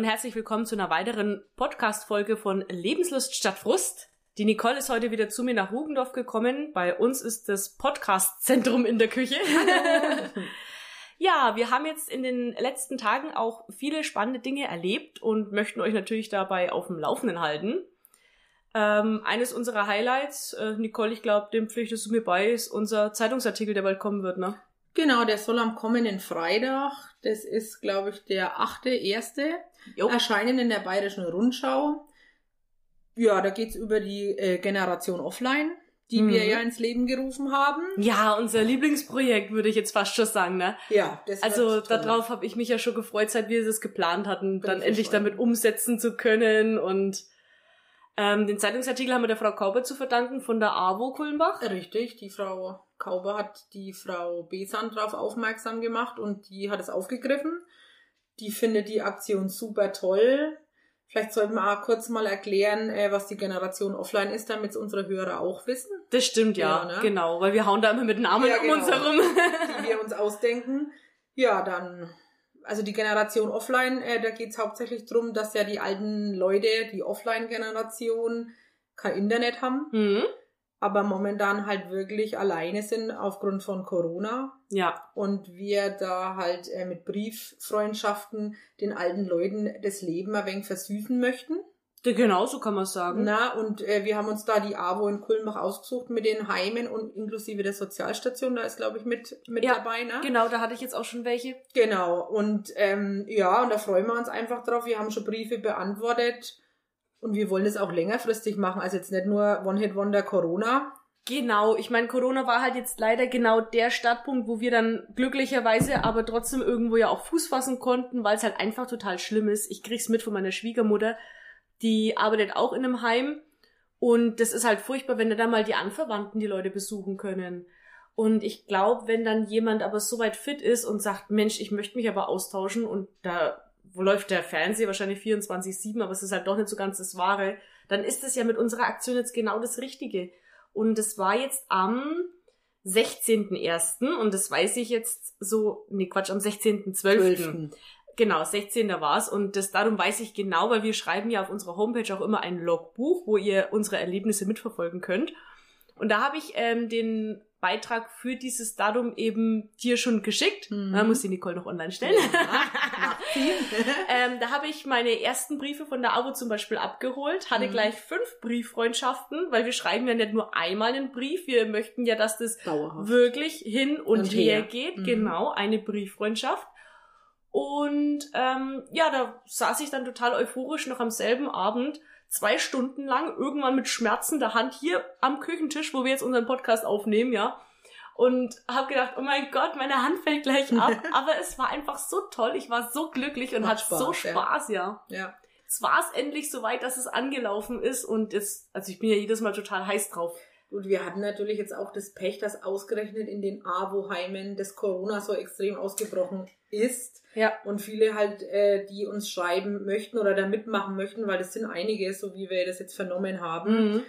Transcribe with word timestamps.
Und 0.00 0.06
herzlich 0.06 0.34
willkommen 0.34 0.64
zu 0.64 0.76
einer 0.76 0.88
weiteren 0.88 1.44
Podcast-Folge 1.56 2.38
von 2.38 2.64
Lebenslust 2.70 3.34
statt 3.34 3.58
Frust. 3.58 4.08
Die 4.38 4.46
Nicole 4.46 4.78
ist 4.78 4.88
heute 4.88 5.10
wieder 5.10 5.28
zu 5.28 5.44
mir 5.44 5.52
nach 5.52 5.72
Rugendorf 5.72 6.12
gekommen. 6.12 6.72
Bei 6.72 6.96
uns 6.96 7.20
ist 7.20 7.50
das 7.50 7.76
Podcast-Zentrum 7.76 8.86
in 8.86 8.98
der 8.98 9.08
Küche. 9.08 9.34
ja, 11.18 11.52
wir 11.54 11.70
haben 11.70 11.84
jetzt 11.84 12.08
in 12.08 12.22
den 12.22 12.54
letzten 12.54 12.96
Tagen 12.96 13.32
auch 13.34 13.68
viele 13.68 14.02
spannende 14.02 14.40
Dinge 14.40 14.66
erlebt 14.66 15.20
und 15.20 15.52
möchten 15.52 15.82
euch 15.82 15.92
natürlich 15.92 16.30
dabei 16.30 16.72
auf 16.72 16.86
dem 16.86 16.98
Laufenden 16.98 17.38
halten. 17.38 17.84
Ähm, 18.72 19.20
eines 19.26 19.52
unserer 19.52 19.86
Highlights, 19.86 20.54
äh, 20.54 20.78
Nicole, 20.78 21.12
ich 21.12 21.20
glaube, 21.20 21.50
dem 21.52 21.68
pflichtest 21.68 22.06
du 22.06 22.12
mir 22.12 22.24
bei, 22.24 22.48
ist 22.48 22.68
unser 22.68 23.12
Zeitungsartikel, 23.12 23.74
der 23.74 23.82
bald 23.82 23.98
kommen 23.98 24.22
wird, 24.22 24.38
ne? 24.38 24.58
Genau, 24.94 25.24
der 25.24 25.38
soll 25.38 25.58
am 25.58 25.76
kommenden 25.76 26.20
Freitag, 26.20 26.92
das 27.22 27.44
ist, 27.44 27.80
glaube 27.80 28.10
ich, 28.10 28.24
der 28.24 28.60
achte 28.60 28.90
erste, 28.90 29.54
erscheinen 29.96 30.58
in 30.58 30.68
der 30.68 30.80
Bayerischen 30.80 31.24
Rundschau. 31.24 32.06
Ja, 33.14 33.40
da 33.40 33.50
geht's 33.50 33.76
über 33.76 34.00
die 34.00 34.36
äh, 34.38 34.58
Generation 34.58 35.20
Offline, 35.20 35.72
die 36.10 36.22
mhm. 36.22 36.30
wir 36.30 36.44
ja 36.44 36.60
ins 36.60 36.78
Leben 36.78 37.06
gerufen 37.06 37.52
haben. 37.52 37.82
Ja, 37.98 38.34
unser 38.34 38.62
Lieblingsprojekt, 38.62 39.52
würde 39.52 39.68
ich 39.68 39.76
jetzt 39.76 39.92
fast 39.92 40.14
schon 40.16 40.26
sagen, 40.26 40.56
ne? 40.56 40.76
Ja, 40.88 41.22
das 41.26 41.42
Also 41.42 41.80
darauf 41.80 42.28
habe 42.28 42.46
ich 42.46 42.56
mich 42.56 42.68
ja 42.68 42.78
schon 42.78 42.94
gefreut, 42.94 43.30
seit 43.30 43.48
wir 43.48 43.66
es 43.66 43.80
geplant 43.80 44.26
hatten, 44.26 44.60
Bin 44.60 44.70
dann 44.70 44.82
endlich 44.82 45.10
damit 45.10 45.38
umsetzen 45.38 45.98
zu 45.98 46.16
können 46.16 46.78
und 46.78 47.24
ähm, 48.16 48.46
den 48.46 48.58
Zeitungsartikel 48.58 49.14
haben 49.14 49.22
wir 49.22 49.28
der 49.28 49.36
Frau 49.36 49.52
Kauber 49.52 49.82
zu 49.82 49.94
verdanken 49.94 50.40
von 50.40 50.60
der 50.60 50.72
AWO 50.72 51.12
Kulmbach. 51.12 51.62
Richtig, 51.62 52.16
die 52.16 52.30
Frau 52.30 52.84
Kauber 52.98 53.36
hat 53.38 53.72
die 53.72 53.92
Frau 53.92 54.42
Besan 54.44 54.90
darauf 54.94 55.14
aufmerksam 55.14 55.80
gemacht 55.80 56.18
und 56.18 56.48
die 56.48 56.70
hat 56.70 56.80
es 56.80 56.90
aufgegriffen. 56.90 57.62
Die 58.38 58.50
findet 58.50 58.88
die 58.88 59.02
Aktion 59.02 59.48
super 59.48 59.92
toll. 59.92 60.56
Vielleicht 61.06 61.32
sollten 61.32 61.54
wir 61.54 61.72
auch 61.72 61.82
kurz 61.82 62.08
mal 62.08 62.26
erklären, 62.26 62.88
äh, 62.88 63.10
was 63.10 63.26
die 63.26 63.36
Generation 63.36 63.96
Offline 63.96 64.30
ist, 64.30 64.48
damit 64.48 64.70
es 64.70 64.76
unsere 64.76 65.08
Hörer 65.08 65.40
auch 65.40 65.66
wissen. 65.66 65.90
Das 66.10 66.24
stimmt, 66.24 66.56
ja, 66.56 66.88
ja 66.88 66.96
ne? 66.96 66.98
genau, 67.02 67.40
weil 67.40 67.52
wir 67.52 67.66
hauen 67.66 67.82
da 67.82 67.90
immer 67.90 68.04
mit 68.04 68.20
Namen 68.20 68.48
ja, 68.48 68.56
um 68.58 68.62
genau, 68.62 68.74
uns 68.74 68.90
herum. 68.90 69.20
die 69.82 69.88
wir 69.88 70.00
uns 70.00 70.12
ausdenken. 70.12 70.92
Ja, 71.34 71.62
dann 71.62 72.14
also 72.70 72.84
die 72.84 72.92
Generation 72.92 73.50
Offline, 73.50 74.00
äh, 74.00 74.20
da 74.20 74.30
geht's 74.30 74.56
hauptsächlich 74.56 75.04
drum, 75.04 75.34
dass 75.34 75.54
ja 75.54 75.64
die 75.64 75.80
alten 75.80 76.34
Leute, 76.34 76.68
die 76.92 77.02
Offline-Generation, 77.02 78.52
kein 78.94 79.16
Internet 79.16 79.60
haben, 79.60 79.88
mhm. 79.90 80.22
aber 80.78 81.02
momentan 81.02 81.66
halt 81.66 81.90
wirklich 81.90 82.38
alleine 82.38 82.84
sind 82.84 83.10
aufgrund 83.10 83.64
von 83.64 83.84
Corona. 83.84 84.52
Ja. 84.68 85.02
Und 85.14 85.52
wir 85.52 85.90
da 85.90 86.36
halt 86.36 86.68
äh, 86.68 86.84
mit 86.84 87.04
Brieffreundschaften 87.04 88.54
den 88.80 88.92
alten 88.92 89.24
Leuten 89.24 89.74
das 89.82 90.00
Leben 90.00 90.36
ein 90.36 90.46
wenig 90.46 90.66
versüßen 90.66 91.18
möchten. 91.18 91.54
Genau, 92.02 92.46
so 92.46 92.60
kann 92.60 92.74
man 92.74 92.86
sagen. 92.86 93.24
Na, 93.24 93.52
und 93.54 93.82
äh, 93.82 94.04
wir 94.04 94.16
haben 94.16 94.28
uns 94.28 94.46
da 94.46 94.58
die 94.58 94.74
AWO 94.74 95.08
in 95.08 95.20
Kulmbach 95.20 95.56
ausgesucht 95.56 96.08
mit 96.08 96.24
den 96.24 96.48
Heimen 96.48 96.88
und 96.88 97.14
inklusive 97.14 97.62
der 97.62 97.74
Sozialstation, 97.74 98.56
da 98.56 98.62
ist, 98.62 98.78
glaube 98.78 98.96
ich, 98.96 99.04
mit, 99.04 99.38
mit 99.48 99.64
ja, 99.64 99.74
dabei, 99.74 100.04
ne? 100.04 100.14
Genau, 100.22 100.48
da 100.48 100.60
hatte 100.60 100.72
ich 100.72 100.80
jetzt 100.80 100.94
auch 100.94 101.04
schon 101.04 101.26
welche. 101.26 101.56
Genau, 101.74 102.26
und 102.26 102.72
ähm, 102.76 103.26
ja, 103.28 103.62
und 103.62 103.70
da 103.70 103.76
freuen 103.76 104.06
wir 104.06 104.14
uns 104.14 104.30
einfach 104.30 104.64
drauf. 104.64 104.86
Wir 104.86 104.98
haben 104.98 105.10
schon 105.10 105.24
Briefe 105.24 105.58
beantwortet 105.58 106.58
und 107.20 107.34
wir 107.34 107.50
wollen 107.50 107.66
es 107.66 107.76
auch 107.76 107.92
längerfristig 107.92 108.56
machen, 108.56 108.80
also 108.80 108.96
jetzt 108.96 109.12
nicht 109.12 109.26
nur 109.26 109.62
One-Hit-Wonder 109.66 110.22
Corona. 110.22 110.94
Genau, 111.26 111.76
ich 111.76 111.90
meine, 111.90 112.08
Corona 112.08 112.46
war 112.46 112.62
halt 112.62 112.76
jetzt 112.76 112.98
leider 112.98 113.26
genau 113.26 113.60
der 113.60 113.90
Startpunkt, 113.90 114.48
wo 114.48 114.58
wir 114.58 114.70
dann 114.70 115.06
glücklicherweise 115.16 116.02
aber 116.02 116.24
trotzdem 116.24 116.62
irgendwo 116.62 116.96
ja 116.96 117.08
auch 117.08 117.26
Fuß 117.26 117.48
fassen 117.48 117.78
konnten, 117.78 118.24
weil 118.24 118.36
es 118.36 118.42
halt 118.42 118.58
einfach 118.58 118.86
total 118.86 119.18
schlimm 119.18 119.50
ist. 119.50 119.70
Ich 119.70 119.82
krieg's 119.82 120.08
mit 120.08 120.22
von 120.22 120.32
meiner 120.32 120.50
Schwiegermutter 120.50 121.18
die 121.82 122.16
arbeitet 122.16 122.56
auch 122.56 122.72
in 122.72 122.84
einem 122.84 123.02
Heim. 123.02 123.40
Und 123.98 124.40
das 124.40 124.52
ist 124.52 124.64
halt 124.64 124.80
furchtbar, 124.80 125.18
wenn 125.18 125.36
da 125.36 125.46
mal 125.46 125.64
die 125.64 125.74
Anverwandten 125.74 126.40
die 126.40 126.46
Leute 126.46 126.70
besuchen 126.70 127.16
können. 127.16 127.66
Und 128.14 128.42
ich 128.42 128.66
glaube, 128.66 129.06
wenn 129.06 129.24
dann 129.24 129.46
jemand 129.46 129.82
aber 129.82 130.00
so 130.00 130.18
weit 130.18 130.36
fit 130.36 130.60
ist 130.60 130.84
und 130.84 131.00
sagt, 131.00 131.30
Mensch, 131.30 131.60
ich 131.60 131.70
möchte 131.70 131.96
mich 131.96 132.08
aber 132.08 132.28
austauschen 132.28 132.84
und 132.84 133.08
da 133.22 133.62
läuft 133.94 134.30
der 134.30 134.42
Fernseher 134.42 134.86
wahrscheinlich 134.86 135.20
24-7, 135.20 136.02
aber 136.02 136.12
es 136.12 136.22
ist 136.22 136.32
halt 136.32 136.46
doch 136.46 136.56
nicht 136.56 136.68
so 136.68 136.76
ganz 136.76 136.98
das 136.98 137.16
Wahre, 137.16 137.56
dann 137.88 138.04
ist 138.04 138.22
es 138.24 138.34
ja 138.34 138.44
mit 138.44 138.56
unserer 138.56 138.84
Aktion 138.84 139.16
jetzt 139.16 139.34
genau 139.34 139.58
das 139.58 139.78
Richtige. 139.78 140.30
Und 140.72 140.98
es 140.98 141.18
war 141.18 141.36
jetzt 141.36 141.64
am 141.68 142.24
16.01. 142.86 144.16
und 144.16 144.32
das 144.32 144.50
weiß 144.50 144.76
ich 144.76 144.88
jetzt 144.88 145.34
so, 145.40 145.86
nee 145.90 146.08
Quatsch, 146.08 146.30
am 146.30 146.38
16.12. 146.38 147.70
Genau, 148.16 148.44
16. 148.44 148.88
war's 149.00 149.28
und 149.28 149.56
das 149.56 149.70
darum 149.70 149.98
weiß 149.98 150.20
ich 150.20 150.34
genau, 150.34 150.70
weil 150.70 150.82
wir 150.82 150.92
schreiben 150.92 151.30
ja 151.30 151.42
auf 151.42 151.50
unserer 151.50 151.76
Homepage 151.76 152.14
auch 152.14 152.20
immer 152.20 152.40
ein 152.40 152.58
Logbuch, 152.58 153.26
wo 153.26 153.36
ihr 153.36 153.68
unsere 153.70 153.98
Erlebnisse 153.98 154.46
mitverfolgen 154.46 155.00
könnt. 155.00 155.32
Und 155.96 156.08
da 156.08 156.22
habe 156.22 156.38
ich 156.38 156.52
ähm, 156.54 156.88
den 156.88 157.42
Beitrag 157.60 158.10
für 158.10 158.36
dieses 158.36 158.74
Datum 158.74 159.12
eben 159.16 159.68
dir 159.82 159.98
schon 159.98 160.22
geschickt. 160.22 160.70
Mhm. 160.70 160.92
Da 160.92 161.04
muss 161.04 161.20
die 161.20 161.28
Nicole 161.28 161.54
noch 161.54 161.66
online 161.66 161.92
stellen. 161.92 162.16
Ja, 162.32 163.18
ähm, 164.08 164.40
da 164.40 164.50
habe 164.50 164.66
ich 164.66 164.86
meine 164.86 165.20
ersten 165.20 165.58
Briefe 165.58 165.84
von 165.84 166.00
der 166.00 166.16
AWO 166.16 166.32
zum 166.32 166.48
Beispiel 166.48 166.78
abgeholt, 166.78 167.50
hatte 167.50 167.66
mhm. 167.66 167.72
gleich 167.72 167.94
fünf 167.96 168.40
Brieffreundschaften, 168.40 169.48
weil 169.50 169.66
wir 169.66 169.72
schreiben 169.72 170.08
ja 170.08 170.14
nicht 170.14 170.32
nur 170.32 170.56
einmal 170.56 170.94
einen 170.94 171.12
Brief, 171.12 171.46
wir 171.46 171.66
möchten 171.66 172.06
ja, 172.06 172.16
dass 172.16 172.38
das 172.38 172.56
Dauerhaft. 172.58 173.08
wirklich 173.08 173.56
hin 173.58 174.00
und, 174.00 174.20
und 174.20 174.32
her, 174.32 174.56
her 174.56 174.62
geht. 174.62 174.96
Mhm. 174.96 175.04
Genau, 175.04 175.50
eine 175.50 175.78
Brieffreundschaft. 175.78 176.66
Und 177.50 178.30
ähm, 178.34 178.84
ja, 178.92 179.10
da 179.10 179.40
saß 179.46 179.80
ich 179.80 179.90
dann 179.90 180.04
total 180.04 180.34
euphorisch 180.34 180.86
noch 180.86 181.00
am 181.00 181.10
selben 181.10 181.48
Abend, 181.48 182.00
zwei 182.28 182.58
Stunden 182.58 183.06
lang, 183.06 183.36
irgendwann 183.36 183.74
mit 183.74 183.88
schmerzender 183.88 184.54
Hand 184.54 184.74
hier 184.74 185.04
am 185.20 185.40
Küchentisch, 185.40 185.92
wo 185.92 186.04
wir 186.04 186.12
jetzt 186.12 186.22
unseren 186.22 186.46
Podcast 186.46 186.84
aufnehmen, 186.84 187.32
ja. 187.32 187.60
Und 188.14 188.54
habe 188.70 188.88
gedacht, 188.88 189.14
oh 189.16 189.22
mein 189.22 189.50
Gott, 189.50 189.76
meine 189.76 190.02
Hand 190.02 190.20
fällt 190.20 190.44
gleich 190.44 190.72
ab. 190.78 190.92
Aber 191.12 191.38
es 191.40 191.58
war 191.58 191.70
einfach 191.70 191.98
so 191.98 192.20
toll, 192.30 192.52
ich 192.54 192.70
war 192.70 192.90
so 192.90 193.10
glücklich 193.10 193.54
und 193.56 193.66
hatte 193.66 193.84
so 193.88 194.12
Spaß, 194.12 194.68
ja. 194.68 195.02
ja. 195.08 195.18
ja. 195.18 195.34
Es 195.66 195.80
war 195.82 196.00
es 196.00 196.18
endlich 196.18 196.50
so 196.50 196.62
weit, 196.62 196.82
dass 196.82 196.96
es 196.96 197.06
angelaufen 197.06 197.80
ist 197.80 198.04
und 198.04 198.34
es, 198.34 198.68
also 198.72 198.90
ich 198.90 198.98
bin 198.98 199.08
ja 199.08 199.16
jedes 199.16 199.40
Mal 199.40 199.52
total 199.52 199.86
heiß 199.86 200.10
drauf. 200.10 200.36
Und 200.70 200.86
wir 200.86 201.04
hatten 201.04 201.20
natürlich 201.20 201.58
jetzt 201.58 201.74
auch 201.74 201.92
das 201.92 202.14
Pech, 202.14 202.38
dass 202.38 202.62
ausgerechnet 202.62 203.28
in 203.28 203.42
den 203.42 203.64
AWO-Heimen 203.66 204.56
das 204.56 204.76
Corona 204.76 205.20
so 205.20 205.34
extrem 205.34 205.74
ausgebrochen 205.74 206.48
ist. 206.70 207.22
Ja. 207.34 207.52
Und 207.64 207.80
viele 207.80 208.14
halt, 208.14 208.42
äh, 208.44 208.86
die 208.86 209.06
uns 209.06 209.28
schreiben 209.28 209.84
möchten 209.84 210.18
oder 210.18 210.34
da 210.34 210.46
mitmachen 210.46 210.96
möchten, 210.96 211.26
weil 211.26 211.38
das 211.38 211.52
sind 211.52 211.66
einige, 211.66 212.12
so 212.14 212.34
wie 212.34 212.48
wir 212.50 212.66
das 212.66 212.78
jetzt 212.78 212.94
vernommen 212.94 213.40
haben, 213.40 213.94
mhm. 213.94 214.02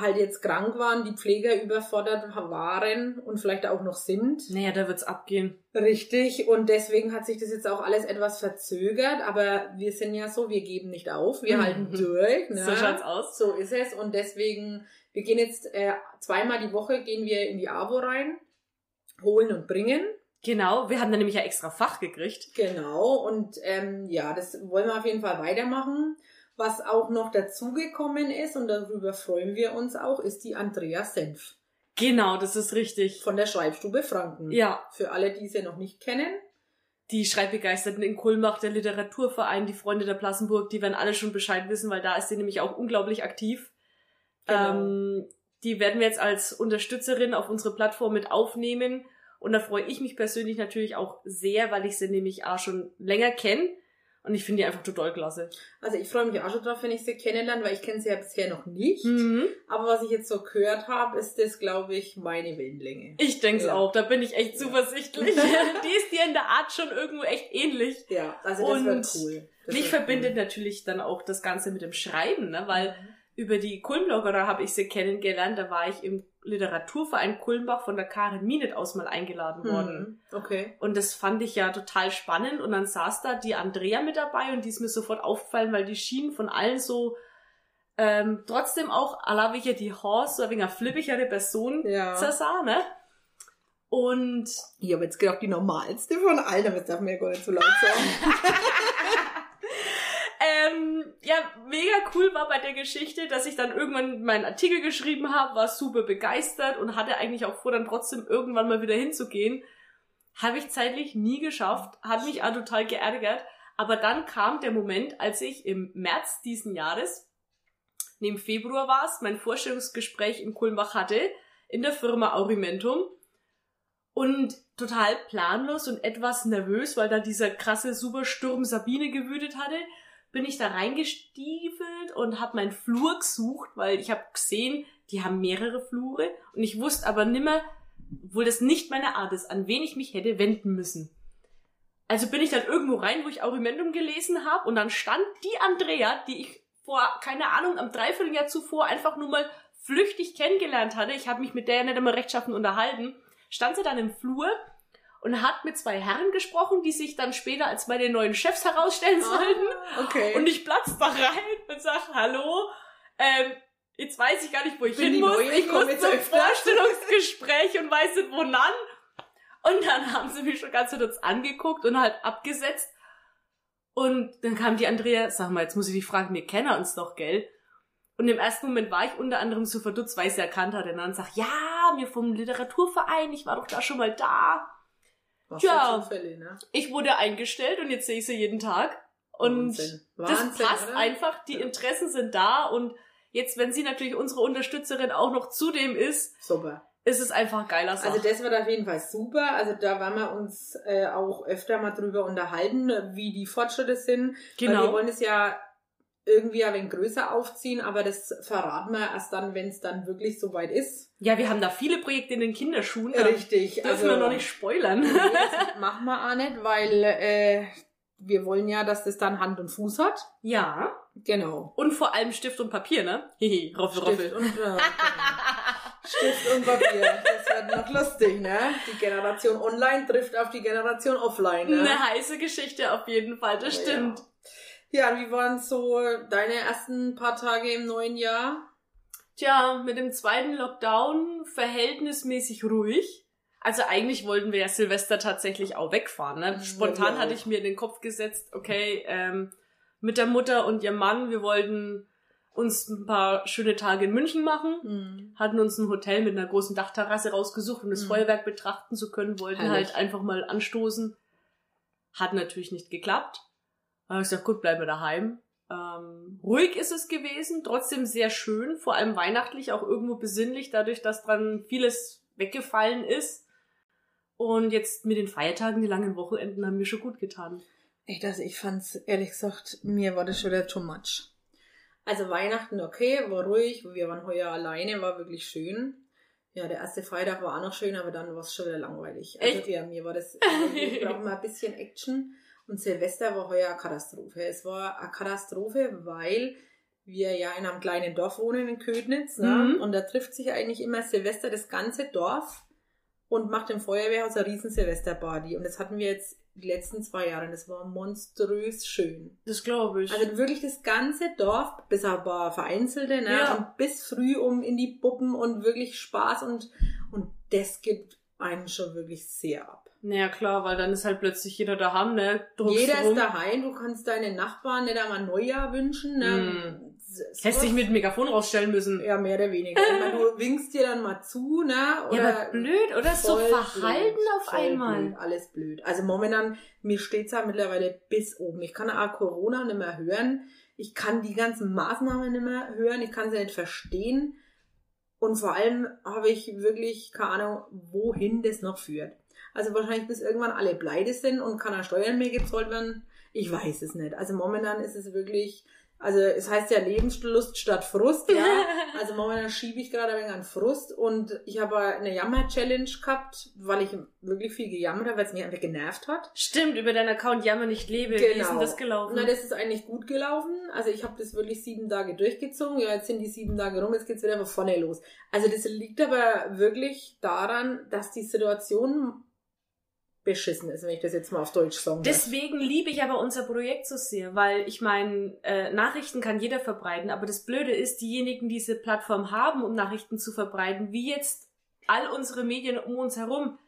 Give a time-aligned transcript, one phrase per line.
[0.00, 4.50] Halt jetzt krank waren, die Pfleger überfordert waren und vielleicht auch noch sind.
[4.50, 5.58] Naja, da wird's abgehen.
[5.74, 6.48] Richtig.
[6.48, 9.20] Und deswegen hat sich das jetzt auch alles etwas verzögert.
[9.26, 11.62] Aber wir sind ja so, wir geben nicht auf, wir mhm.
[11.62, 12.50] halten durch.
[12.50, 12.64] Ne?
[12.64, 13.38] So schaut's aus.
[13.38, 13.94] So ist es.
[13.94, 14.86] Und deswegen
[15.16, 18.36] wir gehen jetzt äh, zweimal die Woche gehen wir in die AWO rein,
[19.22, 20.02] holen und bringen.
[20.44, 22.54] Genau, wir haben da nämlich ja extra Fach gekriegt.
[22.54, 26.18] Genau, und ähm, ja, das wollen wir auf jeden Fall weitermachen.
[26.56, 31.56] Was auch noch dazugekommen ist, und darüber freuen wir uns auch, ist die Andrea Senf.
[31.96, 33.22] Genau, das ist richtig.
[33.22, 34.50] Von der Schreibstube Franken.
[34.50, 34.86] Ja.
[34.92, 36.28] Für alle, die sie noch nicht kennen.
[37.10, 41.68] Die Schreibbegeisterten in Kulmbach, der Literaturverein, die Freunde der Plassenburg, die werden alle schon Bescheid
[41.68, 43.72] wissen, weil da ist sie nämlich auch unglaublich aktiv.
[44.46, 44.70] Genau.
[44.70, 45.28] Ähm,
[45.62, 49.06] die werden wir jetzt als Unterstützerin auf unsere Plattform mit aufnehmen.
[49.38, 52.90] Und da freue ich mich persönlich natürlich auch sehr, weil ich sie nämlich auch schon
[52.98, 53.70] länger kenne.
[54.26, 55.48] Und ich finde die einfach total klasse.
[55.80, 58.08] Also ich freue mich auch schon drauf, wenn ich sie kennenlerne, weil ich kenne sie
[58.08, 59.04] ja bisher noch nicht.
[59.04, 59.44] Mhm.
[59.68, 63.14] Aber was ich jetzt so gehört habe, ist das, glaube ich, meine Wellenlänge.
[63.18, 63.74] Ich denke es ja.
[63.74, 65.34] auch, da bin ich echt zuversichtlich.
[65.34, 68.04] die ist dir in der Art schon irgendwo echt ähnlich.
[68.08, 69.48] Ja, also das Und wird cool.
[69.66, 70.42] Das mich verbindet cool.
[70.42, 72.64] natürlich dann auch das Ganze mit dem Schreiben, ne?
[72.66, 75.58] weil mhm über die Kulmblogger habe ich sie kennengelernt.
[75.58, 80.22] Da war ich im Literaturverein Kulmbach von der Karin Minet aus mal eingeladen hm, worden.
[80.32, 80.74] Okay.
[80.80, 82.62] Und das fand ich ja total spannend.
[82.62, 85.84] Und dann saß da die Andrea mit dabei und die ist mir sofort aufgefallen, weil
[85.84, 87.16] die schienen von allen so
[87.98, 92.14] ähm, trotzdem auch, alla wie die Horse, so ein wenig flippigere Person ja.
[92.14, 92.78] zersah, ne?
[93.88, 97.30] Und ich habe jetzt gedacht, die normalste von allen, aber das darf mir ja gar
[97.30, 98.34] nicht so laut sagen.
[100.66, 101.34] ähm, ja,
[101.66, 105.68] mega cool war bei der Geschichte, dass ich dann irgendwann meinen Artikel geschrieben habe, war
[105.68, 109.62] super begeistert und hatte eigentlich auch vor, dann trotzdem irgendwann mal wieder hinzugehen.
[110.34, 113.44] Habe ich zeitlich nie geschafft, hat mich auch total geärgert.
[113.76, 117.28] Aber dann kam der Moment, als ich im März diesen Jahres,
[118.20, 121.20] neben Februar war es, mein Vorstellungsgespräch in Kulmbach hatte,
[121.68, 123.04] in der Firma Aurimentum
[124.14, 129.76] und total planlos und etwas nervös, weil da dieser krasse Supersturm Sabine gewütet hatte,
[130.32, 135.40] bin ich da reingestiefelt und habe meinen Flur gesucht, weil ich habe gesehen, die haben
[135.40, 137.62] mehrere Flure und ich wusste aber nimmer,
[138.24, 141.10] obwohl das nicht meine Art ist, an wen ich mich hätte wenden müssen.
[142.08, 145.60] Also bin ich dann irgendwo rein, wo ich Aurimentum gelesen habe und dann stand die
[145.60, 149.48] Andrea, die ich vor, keine Ahnung, am Dreivierteljahr zuvor einfach nur mal
[149.82, 151.12] flüchtig kennengelernt hatte.
[151.12, 153.16] Ich habe mich mit der ja nicht immer rechtschaffen unterhalten
[153.50, 154.48] stand sie dann im Flur
[155.20, 159.22] und hat mit zwei Herren gesprochen, die sich dann später als meine neuen Chefs herausstellen
[159.22, 159.66] ah, sollten.
[159.68, 160.34] Ah, okay.
[160.34, 162.70] Und ich platz da rein und sag, hallo,
[163.18, 163.52] ähm,
[163.96, 165.36] jetzt weiß ich gar nicht, wo ich Bin hin muss.
[165.36, 168.72] Neue, ich muss zum Vorstellungsgespräch und weiß nicht, wo nan.
[169.62, 172.88] Und dann haben sie mich schon ganz kurz angeguckt und halt abgesetzt.
[173.94, 176.94] Und dann kam die Andrea, sag mal, jetzt muss ich dich fragen, wir kennen uns
[176.94, 177.48] doch, gell?
[178.18, 180.92] Und im ersten Moment war ich unter anderem so verdutzt, weil ich sie erkannt hatte.
[180.92, 181.46] Und dann sagt, ja,
[181.96, 184.70] mir vom Literaturverein, ich war doch da schon mal da.
[185.48, 186.58] Was ja, Zufälle, ne?
[186.72, 188.96] ich wurde eingestellt und jetzt sehe ich sie jeden Tag.
[189.32, 190.00] Und Wahnsinn.
[190.16, 190.96] Wahnsinn, das passt oder?
[190.96, 192.94] einfach, die Interessen sind da und
[193.32, 196.88] jetzt, wenn sie natürlich unsere Unterstützerin auch noch zudem ist, super.
[197.04, 198.12] ist es einfach geiler Sache.
[198.12, 199.52] Also das wird auf jeden Fall super.
[199.52, 204.36] Also da werden wir uns äh, auch öfter mal drüber unterhalten, wie die Fortschritte sind.
[204.56, 204.72] Genau.
[204.72, 205.56] Weil wir wollen es ja
[206.26, 210.40] irgendwie ein wenig größer aufziehen, aber das verraten wir erst dann, wenn es dann wirklich
[210.40, 211.12] soweit ist.
[211.18, 213.14] Ja, wir haben da viele Projekte in den Kinderschuhen.
[213.14, 213.76] Richtig.
[213.76, 215.00] Dürfen also, wir noch nicht spoilern.
[215.00, 217.66] Nee, das machen wir auch nicht, weil äh,
[218.18, 220.18] wir wollen ja, dass das dann Hand und Fuß hat.
[220.42, 220.92] Ja.
[221.14, 221.72] Genau.
[221.76, 223.30] Und vor allem Stift und Papier, ne?
[223.38, 224.32] Hihi, Roffel, Roffel.
[224.34, 224.78] Und, äh, genau.
[226.04, 227.22] Stift und Papier.
[227.24, 228.58] Das wird noch lustig, ne?
[228.92, 231.80] Die Generation Online trifft auf die Generation Offline, ne?
[231.80, 234.18] Eine heiße Geschichte auf jeden Fall, das oh, stimmt.
[234.18, 234.24] Ja.
[234.96, 236.00] Ja, wie waren so
[236.30, 238.72] deine ersten paar Tage im neuen Jahr?
[239.36, 243.26] Tja, mit dem zweiten Lockdown verhältnismäßig ruhig.
[243.60, 246.40] Also eigentlich wollten wir ja Silvester tatsächlich auch wegfahren.
[246.40, 246.64] Ne?
[246.64, 249.52] Spontan ja, hatte ich mir in den Kopf gesetzt, okay, ähm,
[250.00, 252.08] mit der Mutter und ihrem Mann, wir wollten
[252.54, 255.34] uns ein paar schöne Tage in München machen, mhm.
[255.38, 258.08] hatten uns ein Hotel mit einer großen Dachterrasse rausgesucht, um das mhm.
[258.08, 259.88] Feuerwerk betrachten zu können, wollten Heilig.
[259.88, 261.14] halt einfach mal anstoßen.
[262.14, 263.45] Hat natürlich nicht geklappt.
[264.08, 265.38] Aber ich gesagt, gut, bleiben wir daheim.
[265.68, 271.02] Ähm, ruhig ist es gewesen, trotzdem sehr schön, vor allem weihnachtlich, auch irgendwo besinnlich, dadurch,
[271.02, 273.46] dass dran vieles weggefallen ist.
[274.36, 277.62] Und jetzt mit den Feiertagen, die langen Wochenenden haben mir schon gut getan.
[278.06, 281.32] Echt, also ich fand's, ehrlich gesagt, mir war das schon wieder too much.
[282.04, 285.94] Also Weihnachten okay, war ruhig, wir waren heuer alleine, war wirklich schön.
[286.52, 289.38] Ja, der erste Freitag war auch noch schön, aber dann war es schon wieder langweilig.
[289.40, 289.68] Also Echt?
[289.68, 292.36] ja, mir war das, also ich brauche mal ein bisschen Action.
[292.68, 294.44] Und Silvester war heuer eine Katastrophe.
[294.44, 296.56] Es war eine Katastrophe, weil
[297.04, 299.38] wir ja in einem kleinen Dorf wohnen in Ködnitz.
[299.38, 299.76] Ne?
[299.76, 299.80] Mhm.
[299.80, 302.64] Und da trifft sich eigentlich immer Silvester das ganze Dorf
[303.28, 305.56] und macht im Feuerwehrhaus eine riesen Silvesterparty.
[305.56, 307.46] Und das hatten wir jetzt die letzten zwei Jahre.
[307.46, 309.38] Und das war monströs schön.
[309.44, 310.12] Das glaube ich.
[310.12, 313.32] Also wirklich das ganze Dorf, bis ein paar vereinzelte, ne?
[313.32, 313.54] Ja.
[313.54, 316.70] Und bis früh um in die Puppen und wirklich Spaß und,
[317.12, 319.85] und das gibt einen schon wirklich sehr ab.
[320.02, 322.46] Naja, klar, weil dann ist halt plötzlich jeder daheim, ne?
[322.56, 323.12] Druckst jeder rum.
[323.12, 326.36] ist daheim, du kannst deinen Nachbarn nicht einmal Neujahr wünschen, ne?
[326.36, 326.96] Mm.
[327.40, 329.02] Hättest dich mit dem Megafon rausstellen müssen.
[329.02, 329.80] Ja, mehr oder weniger.
[330.12, 331.74] du winkst dir dann mal zu, ne?
[332.08, 333.14] Oder ja, aber blöd, oder?
[333.14, 335.00] So verhalten blöd, auf einmal.
[335.00, 335.84] Blöd, alles blöd.
[335.84, 338.60] Also momentan, mir steht's ja mittlerweile bis oben.
[338.60, 340.48] Ich kann auch Corona nicht mehr hören.
[340.76, 343.00] Ich kann die ganzen Maßnahmen nicht mehr hören.
[343.00, 344.36] Ich kann sie nicht verstehen.
[345.18, 349.12] Und vor allem habe ich wirklich keine Ahnung, wohin das noch führt.
[349.56, 353.06] Also wahrscheinlich bis irgendwann alle pleite sind und kann er Steuern mehr gezahlt werden.
[353.32, 354.14] Ich weiß es nicht.
[354.14, 355.64] Also momentan ist es wirklich
[355.98, 358.44] Also es heißt ja Lebenslust statt Frust, ja.
[359.00, 363.50] Also momentan schiebe ich gerade ein wenig an Frust und ich habe eine Jammer-Challenge gehabt,
[363.56, 366.30] weil ich wirklich viel gejammert habe, weil es mich einfach genervt hat.
[366.34, 368.16] Stimmt, über deinen Account Jammer nicht lebe.
[368.16, 368.34] Genau.
[368.34, 369.14] Wie ist denn das gelaufen?
[369.16, 370.54] Na, das ist eigentlich gut gelaufen.
[370.72, 372.78] Also ich habe das wirklich sieben Tage durchgezogen.
[372.78, 375.00] Ja, jetzt sind die sieben Tage rum, jetzt geht's wieder von vorne los.
[375.32, 379.22] Also das liegt aber wirklich daran, dass die Situation
[380.26, 383.44] beschissen ist, wenn ich das jetzt mal auf Deutsch sagen Deswegen liebe ich aber unser
[383.44, 388.02] Projekt so sehr, weil ich meine, äh, Nachrichten kann jeder verbreiten, aber das Blöde ist,
[388.02, 391.48] diejenigen, die diese Plattform haben, um Nachrichten zu verbreiten, wie jetzt
[391.86, 393.58] all unsere Medien um uns herum,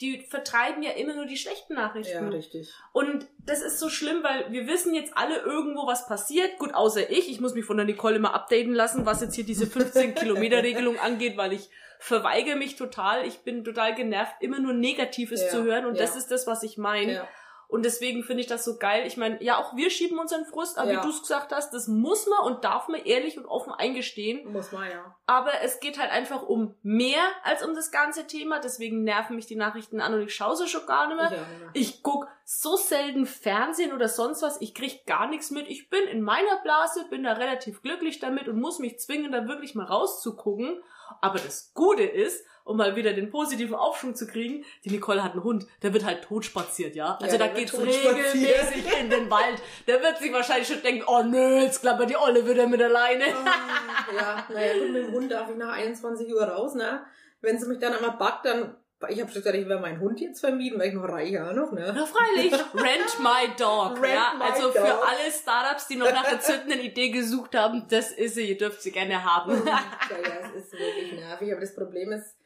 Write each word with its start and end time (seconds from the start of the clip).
die 0.00 0.22
vertreiben 0.22 0.82
ja 0.82 0.92
immer 0.92 1.14
nur 1.14 1.26
die 1.26 1.36
schlechten 1.36 1.74
Nachrichten. 1.74 2.24
Ja, 2.24 2.28
richtig. 2.28 2.72
Und 2.92 3.26
das 3.44 3.62
ist 3.62 3.78
so 3.78 3.88
schlimm, 3.88 4.22
weil 4.22 4.50
wir 4.50 4.66
wissen 4.66 4.94
jetzt 4.94 5.12
alle 5.16 5.38
irgendwo, 5.38 5.86
was 5.86 6.06
passiert. 6.06 6.58
Gut, 6.58 6.72
außer 6.72 7.10
ich. 7.10 7.28
Ich 7.28 7.40
muss 7.40 7.54
mich 7.54 7.64
von 7.64 7.76
der 7.76 7.86
Nicole 7.86 8.16
immer 8.16 8.32
updaten 8.32 8.74
lassen, 8.74 9.06
was 9.06 9.20
jetzt 9.20 9.34
hier 9.34 9.44
diese 9.44 9.66
15 9.66 10.14
Kilometer 10.14 10.62
Regelung 10.62 10.98
angeht, 10.98 11.36
weil 11.36 11.52
ich 11.52 11.68
verweigere 11.98 12.56
mich 12.56 12.76
total. 12.76 13.26
Ich 13.26 13.40
bin 13.40 13.64
total 13.64 13.94
genervt, 13.94 14.34
immer 14.40 14.58
nur 14.58 14.72
Negatives 14.72 15.42
ja, 15.42 15.48
zu 15.48 15.64
hören. 15.64 15.86
Und 15.86 15.94
ja. 15.94 16.02
das 16.02 16.16
ist 16.16 16.30
das, 16.30 16.46
was 16.46 16.62
ich 16.62 16.78
meine. 16.78 17.12
Ja. 17.12 17.28
Und 17.68 17.84
deswegen 17.84 18.24
finde 18.24 18.40
ich 18.40 18.46
das 18.46 18.64
so 18.64 18.78
geil. 18.78 19.06
Ich 19.06 19.18
meine, 19.18 19.42
ja, 19.42 19.58
auch 19.58 19.76
wir 19.76 19.90
schieben 19.90 20.18
unseren 20.18 20.46
Frust, 20.46 20.78
aber 20.78 20.90
wie 20.90 21.02
du 21.02 21.10
es 21.10 21.20
gesagt 21.20 21.52
hast, 21.52 21.74
das 21.74 21.86
muss 21.86 22.26
man 22.26 22.46
und 22.46 22.64
darf 22.64 22.88
man 22.88 23.04
ehrlich 23.04 23.36
und 23.36 23.44
offen 23.44 23.74
eingestehen. 23.74 24.50
Muss 24.50 24.72
man, 24.72 24.90
ja. 24.90 25.14
Aber 25.26 25.50
es 25.62 25.78
geht 25.78 25.98
halt 25.98 26.10
einfach 26.10 26.42
um 26.42 26.74
mehr 26.82 27.20
als 27.42 27.62
um 27.62 27.74
das 27.74 27.90
ganze 27.90 28.26
Thema. 28.26 28.58
Deswegen 28.58 29.04
nerven 29.04 29.36
mich 29.36 29.44
die 29.44 29.54
Nachrichten 29.54 30.00
an 30.00 30.14
und 30.14 30.22
ich 30.22 30.34
schaue 30.34 30.56
sie 30.56 30.66
schon 30.66 30.86
gar 30.86 31.08
nicht 31.08 31.18
mehr. 31.18 31.46
Ich 31.74 32.02
guck 32.02 32.26
so 32.42 32.76
selten 32.76 33.26
Fernsehen 33.26 33.92
oder 33.92 34.08
sonst 34.08 34.40
was. 34.40 34.62
Ich 34.62 34.74
krieg 34.74 35.04
gar 35.04 35.28
nichts 35.28 35.50
mit. 35.50 35.68
Ich 35.68 35.90
bin 35.90 36.04
in 36.04 36.22
meiner 36.22 36.62
Blase, 36.62 37.04
bin 37.10 37.24
da 37.24 37.34
relativ 37.34 37.82
glücklich 37.82 38.18
damit 38.18 38.48
und 38.48 38.58
muss 38.58 38.78
mich 38.78 38.98
zwingen, 38.98 39.30
da 39.30 39.46
wirklich 39.46 39.74
mal 39.74 39.84
rauszugucken. 39.84 40.82
Aber 41.20 41.38
das 41.38 41.72
Gute 41.74 42.02
ist, 42.04 42.44
um 42.64 42.76
mal 42.76 42.96
wieder 42.96 43.14
den 43.14 43.30
positiven 43.30 43.74
Aufschwung 43.74 44.14
zu 44.14 44.26
kriegen, 44.26 44.64
die 44.84 44.90
Nicole 44.90 45.24
hat 45.24 45.32
einen 45.32 45.42
Hund, 45.42 45.66
der 45.82 45.94
wird 45.94 46.04
halt 46.04 46.22
tot 46.24 46.44
spaziert, 46.44 46.94
ja? 46.94 47.18
Also 47.20 47.36
ja, 47.36 47.46
da 47.46 47.54
geht's 47.54 47.72
regelmäßig 47.72 48.84
in 49.00 49.08
den 49.08 49.30
Wald. 49.30 49.62
Der 49.86 50.02
wird 50.02 50.18
sich 50.18 50.30
wahrscheinlich 50.32 50.68
schon 50.68 50.82
denken, 50.82 51.04
oh 51.06 51.22
nö, 51.22 51.62
jetzt 51.62 51.80
klappert 51.80 52.10
die 52.10 52.16
Olle 52.16 52.46
wieder 52.46 52.66
mit 52.66 52.82
alleine. 52.82 53.24
Oh, 53.24 54.14
ja, 54.14 54.44
naja, 54.52 54.78
gut, 54.78 54.90
mit 54.92 55.06
dem 55.06 55.12
Hund 55.12 55.32
darf 55.32 55.48
ich 55.50 55.56
nach 55.56 55.72
21 55.72 56.32
Uhr 56.34 56.44
raus, 56.44 56.74
ne? 56.74 57.06
Wenn 57.40 57.58
sie 57.58 57.66
mich 57.68 57.78
dann 57.78 57.94
einmal 57.94 58.18
backt, 58.18 58.44
dann 58.44 58.76
ich 59.08 59.20
habe 59.20 59.30
schon 59.30 59.42
gesagt, 59.42 59.56
ich 59.56 59.68
werde 59.68 59.80
meinen 59.80 60.00
Hund 60.00 60.20
jetzt 60.20 60.40
vermieden, 60.40 60.78
weil 60.78 60.88
ich 60.88 60.94
noch 60.94 61.08
reich 61.08 61.38
auch 61.38 61.52
noch, 61.52 61.70
ne? 61.70 61.92
Na 61.94 62.04
freilich. 62.04 62.52
Rent 62.74 63.20
my 63.20 63.54
dog. 63.56 64.02
Rent 64.02 64.14
ja, 64.14 64.32
also 64.40 64.64
dog. 64.64 64.72
für 64.72 65.06
alle 65.06 65.30
Startups, 65.30 65.86
die 65.86 65.96
noch 65.96 66.10
nach 66.10 66.28
der 66.28 66.40
zündenden 66.40 66.80
Idee 66.80 67.10
gesucht 67.10 67.54
haben, 67.54 67.86
das 67.88 68.10
ist 68.10 68.34
sie, 68.34 68.48
ihr 68.48 68.58
dürft 68.58 68.82
sie 68.82 68.90
gerne 68.90 69.22
haben. 69.22 69.52
ja, 69.64 69.80
ja, 70.10 70.48
es 70.48 70.64
ist 70.64 70.72
wirklich 70.72 71.12
nervig, 71.12 71.52
aber 71.52 71.60
das 71.60 71.74
Problem 71.76 72.10
ist, 72.10 72.36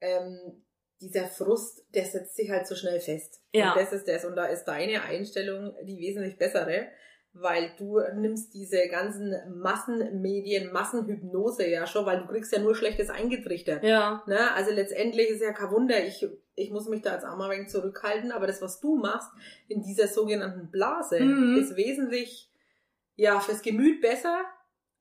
ähm, 0.00 0.64
dieser 1.00 1.26
Frust, 1.26 1.82
der 1.94 2.04
setzt 2.04 2.36
sich 2.36 2.50
halt 2.50 2.66
so 2.66 2.74
schnell 2.76 3.00
fest. 3.00 3.40
Ja. 3.52 3.72
Und 3.72 3.80
das 3.80 3.92
ist 3.92 4.06
das. 4.06 4.24
Und 4.24 4.36
da 4.36 4.46
ist 4.46 4.64
deine 4.64 5.02
Einstellung 5.02 5.74
die 5.82 5.98
wesentlich 5.98 6.36
bessere, 6.36 6.88
weil 7.32 7.72
du 7.78 8.00
nimmst 8.16 8.54
diese 8.54 8.88
ganzen 8.88 9.34
Massenmedien, 9.54 10.72
Massenhypnose 10.72 11.68
ja 11.68 11.86
schon, 11.86 12.04
weil 12.04 12.18
du 12.18 12.26
kriegst 12.26 12.52
ja 12.52 12.58
nur 12.58 12.74
Schlechtes 12.74 13.08
eingetrichtert. 13.08 13.84
Ja. 13.84 14.22
Ne? 14.26 14.52
Also 14.54 14.72
letztendlich 14.72 15.30
ist 15.30 15.42
ja 15.42 15.52
kein 15.52 15.70
Wunder, 15.70 16.04
ich, 16.04 16.26
ich 16.56 16.70
muss 16.70 16.88
mich 16.88 17.02
da 17.02 17.12
als 17.12 17.24
armer 17.24 17.50
wenig 17.50 17.68
zurückhalten, 17.68 18.32
aber 18.32 18.46
das, 18.46 18.60
was 18.60 18.80
du 18.80 18.96
machst 18.96 19.30
in 19.68 19.82
dieser 19.82 20.08
sogenannten 20.08 20.70
Blase, 20.70 21.20
mhm. 21.20 21.56
ist 21.56 21.76
wesentlich, 21.76 22.50
ja, 23.14 23.38
fürs 23.38 23.62
Gemüt 23.62 24.00
besser, 24.00 24.44